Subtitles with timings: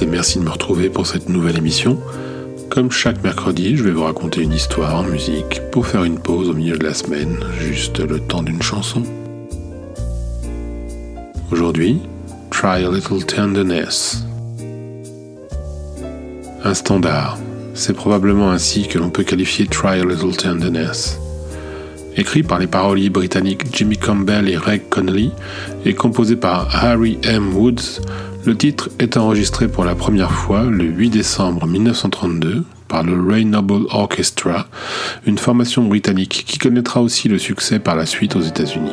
[0.00, 1.98] et merci de me retrouver pour cette nouvelle émission.
[2.70, 6.48] Comme chaque mercredi, je vais vous raconter une histoire en musique pour faire une pause
[6.48, 9.02] au milieu de la semaine, juste le temps d'une chanson.
[11.50, 12.00] Aujourd'hui,
[12.50, 14.24] Try a Little Tenderness.
[16.64, 17.38] Un standard.
[17.74, 21.18] C'est probablement ainsi que l'on peut qualifier Try a Little Tenderness.
[22.16, 25.32] Écrit par les paroliers britanniques Jimmy Campbell et Reg Connolly
[25.84, 27.54] et composé par Harry M.
[27.56, 28.00] Woods,
[28.44, 33.44] le titre est enregistré pour la première fois le 8 décembre 1932 par le Ray
[33.44, 34.66] Noble Orchestra,
[35.26, 38.92] une formation britannique qui connaîtra aussi le succès par la suite aux États-Unis.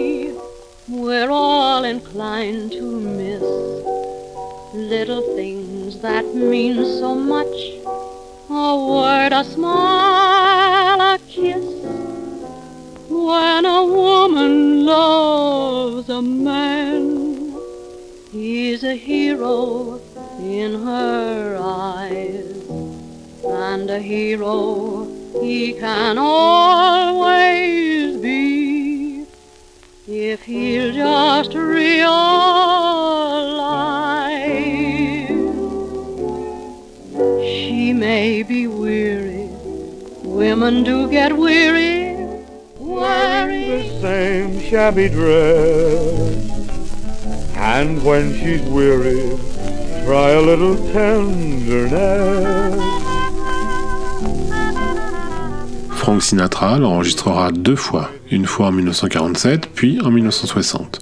[1.11, 3.41] we're all inclined to miss
[4.73, 7.57] little things that mean so much.
[8.49, 11.65] A word, a smile, a kiss.
[13.09, 17.57] When a woman loves a man,
[18.31, 19.99] he's a hero
[20.39, 22.55] in her eyes,
[23.43, 25.09] and a hero
[25.41, 27.80] he can always
[30.31, 32.07] if he'll just realize
[37.43, 39.49] she may be weary.
[40.23, 42.15] Women do get weary
[42.77, 46.39] wearing the same shabby dress.
[47.57, 49.37] And when she's weary,
[50.05, 51.91] try a little tenderness.
[56.01, 60.99] Frank Sinatra l'enregistrera deux fois, une fois en 1947 puis en 1960.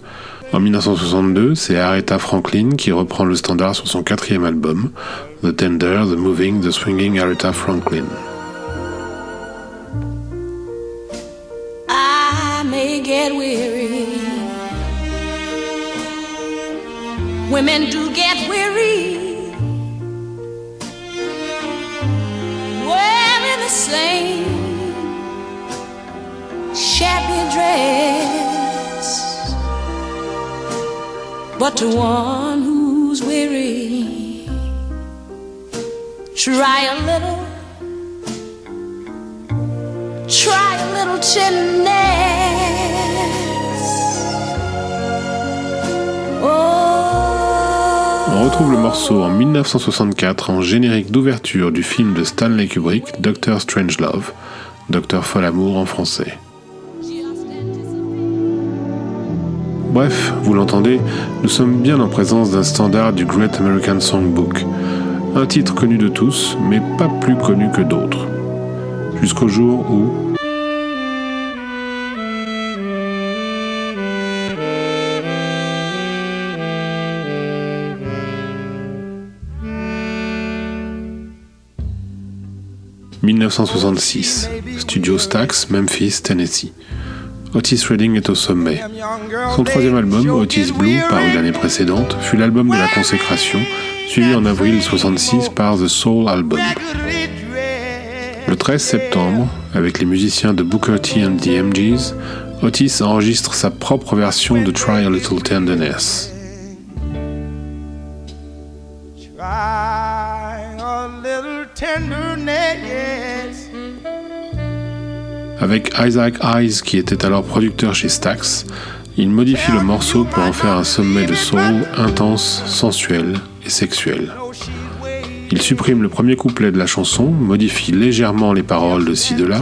[0.51, 4.91] En 1962, c'est Aretha Franklin qui reprend le standard sur son quatrième album,
[5.41, 8.03] The Tender, The Moving, The Swinging Aretha Franklin.
[17.49, 19.18] Women do get weary.
[31.59, 34.45] But to one who's weary,
[36.33, 37.37] try a little.
[40.29, 41.89] Try a little tenderness.
[48.31, 53.59] On retrouve le morceau en 1964 en générique d'ouverture du film de Stanley Kubrick, Doctor
[53.59, 54.31] Strangelove,
[54.89, 56.37] Docteur Folamour en français.
[60.01, 60.97] Bref, vous l'entendez,
[61.43, 64.65] nous sommes bien en présence d'un standard du Great American Songbook,
[65.35, 68.25] un titre connu de tous, mais pas plus connu que d'autres.
[69.21, 70.29] Jusqu'au jour où,
[83.21, 86.71] 1966, Studio Stax, Memphis, Tennessee.
[87.53, 88.81] Otis Redding est au sommet.
[89.55, 93.59] Son troisième album, Otis Blue, paru l'année précédente, fut l'album de la consécration,
[94.07, 96.59] suivi en avril 1966 par The Soul Album.
[98.47, 102.13] Le 13 septembre, avec les musiciens de Booker T and the MGs,
[102.61, 106.31] Otis enregistre sa propre version de Try a Little Tenderness.
[115.61, 118.65] Avec Isaac Eyes, qui était alors producteur chez Stax,
[119.17, 123.35] il modifie le morceau pour en faire un sommet de soul intense, sensuel
[123.65, 124.31] et sexuel.
[125.51, 129.45] Il supprime le premier couplet de la chanson, modifie légèrement les paroles de ci de
[129.45, 129.61] là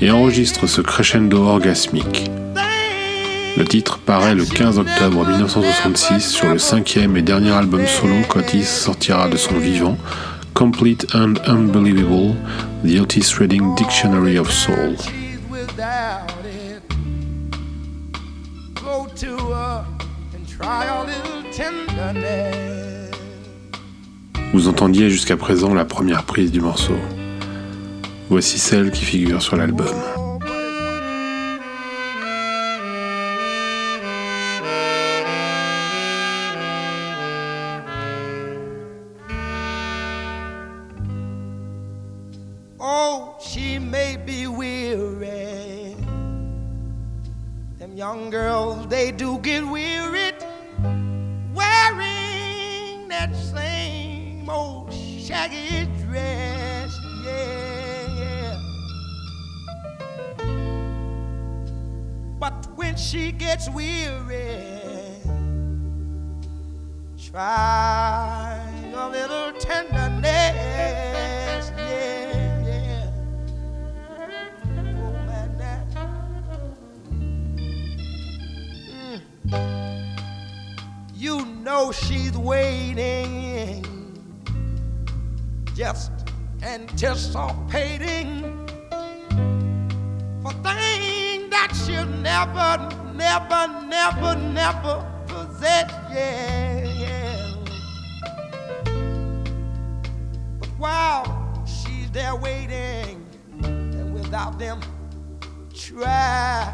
[0.00, 2.30] et enregistre ce crescendo orgasmique.
[3.56, 8.64] Le titre paraît le 15 octobre 1966 sur le cinquième et dernier album solo qu'Otis
[8.64, 9.98] sortira de son vivant,
[10.54, 12.36] Complete and Unbelievable,
[12.84, 14.96] The Otis Redding Dictionary of Soul.
[18.92, 19.86] Go to her
[20.34, 21.42] and try a little
[24.52, 26.98] Vous entendiez jusqu'à présent la première prise du morceau.
[28.28, 29.86] Voici celle qui figure sur l'album.
[42.78, 45.81] Oh, she may be weary.
[47.92, 50.32] Them young girls, they do get weary
[51.52, 56.90] wearing that same old shaggy dress.
[57.22, 58.58] Yeah, yeah.
[62.38, 64.56] But when she gets weary,
[67.30, 68.58] try
[68.94, 70.01] a little tenderness.
[81.82, 83.84] Know she's waiting,
[85.74, 86.12] just
[86.62, 88.42] anticipating
[90.42, 95.90] for things that she'll never, never, never, never possess.
[96.12, 97.54] Yeah, yeah.
[100.60, 103.26] But while she's there waiting,
[103.64, 104.80] and without them,
[105.74, 106.72] try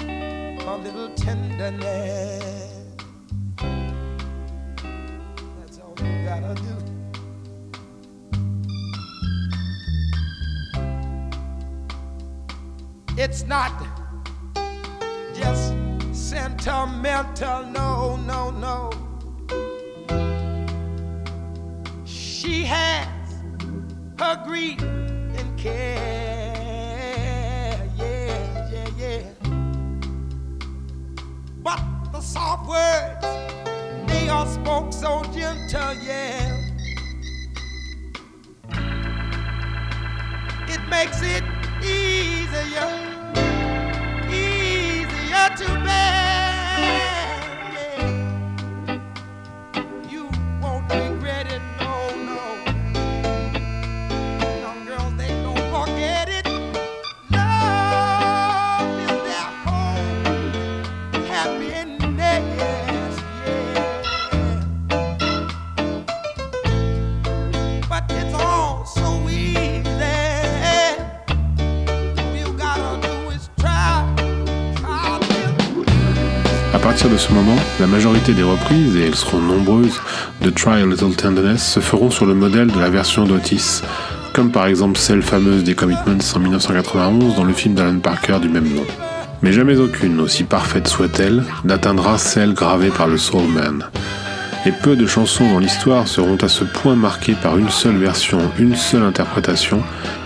[0.00, 2.79] a little tenderness.
[13.22, 13.72] It's not
[15.34, 15.74] just
[16.12, 18.90] sentimental, no, no, no.
[22.06, 23.06] She has
[24.18, 25.76] her grief and care,
[27.98, 29.22] yeah, yeah, yeah.
[31.62, 31.80] But
[32.12, 33.09] the soft words,
[34.40, 36.56] are spoke so gentle, yeah.
[40.66, 41.44] It makes it
[41.84, 42.99] easier
[76.80, 80.00] partir de ce moment, la majorité des reprises, et elles seront nombreuses,
[80.40, 83.82] de Try a Little Tenderness se feront sur le modèle de la version d'Otis,
[84.32, 88.48] comme par exemple celle fameuse des Commitments en 1991 dans le film d'Alan Parker du
[88.48, 88.86] même nom.
[89.42, 93.84] Mais jamais aucune, aussi parfaite soit-elle, n'atteindra celle gravée par le Soul Man.
[94.64, 98.38] Et peu de chansons dans l'histoire seront à ce point marquées par une seule version,
[98.58, 99.82] une seule interprétation,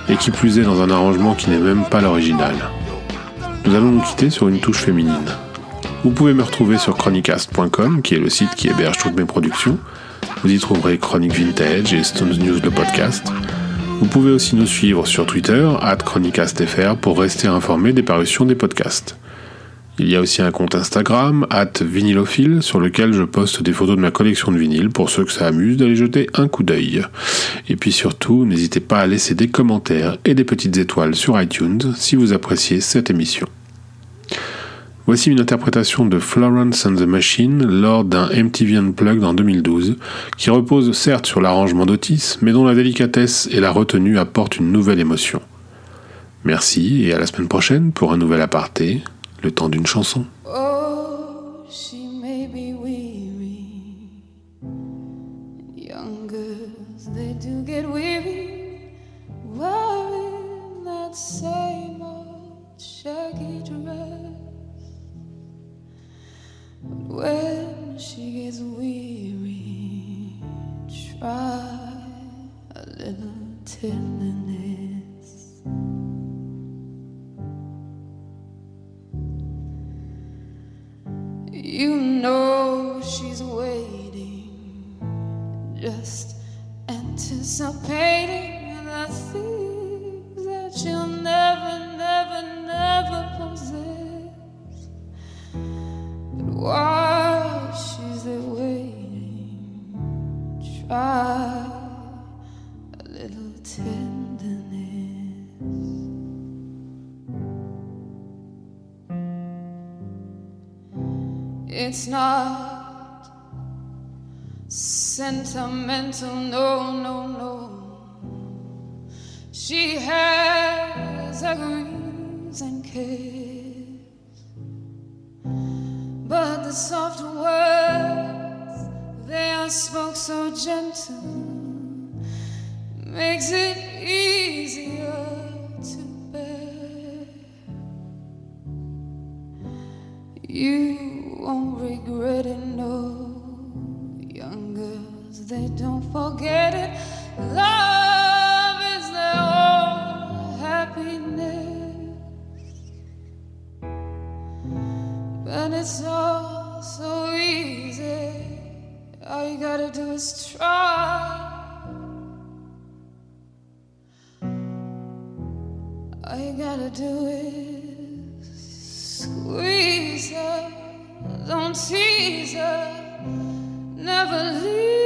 [0.08, 2.54] et qui plus est dans un arrangement qui n'est même pas l'original.
[3.64, 5.26] Nous allons nous quitter sur une touche féminine.
[6.04, 9.78] Vous pouvez me retrouver sur chronicast.com, qui est le site qui héberge toutes mes productions.
[10.42, 13.32] Vous y trouverez Chronique Vintage et Stones News le podcast.
[14.00, 18.54] Vous pouvez aussi nous suivre sur Twitter, at chronicastfr, pour rester informé des parutions des
[18.54, 19.16] podcasts.
[19.98, 23.96] Il y a aussi un compte Instagram, at vinylophile, sur lequel je poste des photos
[23.96, 27.02] de ma collection de vinyles pour ceux que ça amuse d'aller jeter un coup d'œil.
[27.70, 31.94] Et puis surtout, n'hésitez pas à laisser des commentaires et des petites étoiles sur iTunes
[31.96, 33.46] si vous appréciez cette émission.
[35.06, 39.96] Voici une interprétation de Florence and the Machine lors d'un MTV Unplugged en 2012,
[40.38, 44.72] qui repose certes sur l'arrangement d'Otis, mais dont la délicatesse et la retenue apportent une
[44.72, 45.42] nouvelle émotion.
[46.44, 49.02] Merci et à la semaine prochaine pour un nouvel aparté,
[49.42, 50.24] le temps d'une chanson.
[50.46, 50.64] Oh,
[111.86, 113.28] It's not
[114.68, 117.52] sentimental, no, no, no.
[119.52, 124.40] She has greens and cares,
[126.26, 128.88] but the soft words
[129.26, 131.20] they are spoke so gentle
[133.04, 135.12] makes it easier
[135.82, 135.98] to
[136.32, 137.26] bear.
[140.48, 142.96] You won't regret it, no.
[144.18, 146.90] Young girls, they don't forget it.
[147.52, 152.16] Love is their own happiness,
[155.44, 158.30] but it's all so easy.
[159.26, 161.50] All you gotta do is try.
[166.26, 168.48] All you gotta do is
[169.20, 170.73] squeeze her,
[171.46, 173.20] don't tease her,
[173.96, 175.03] never leave.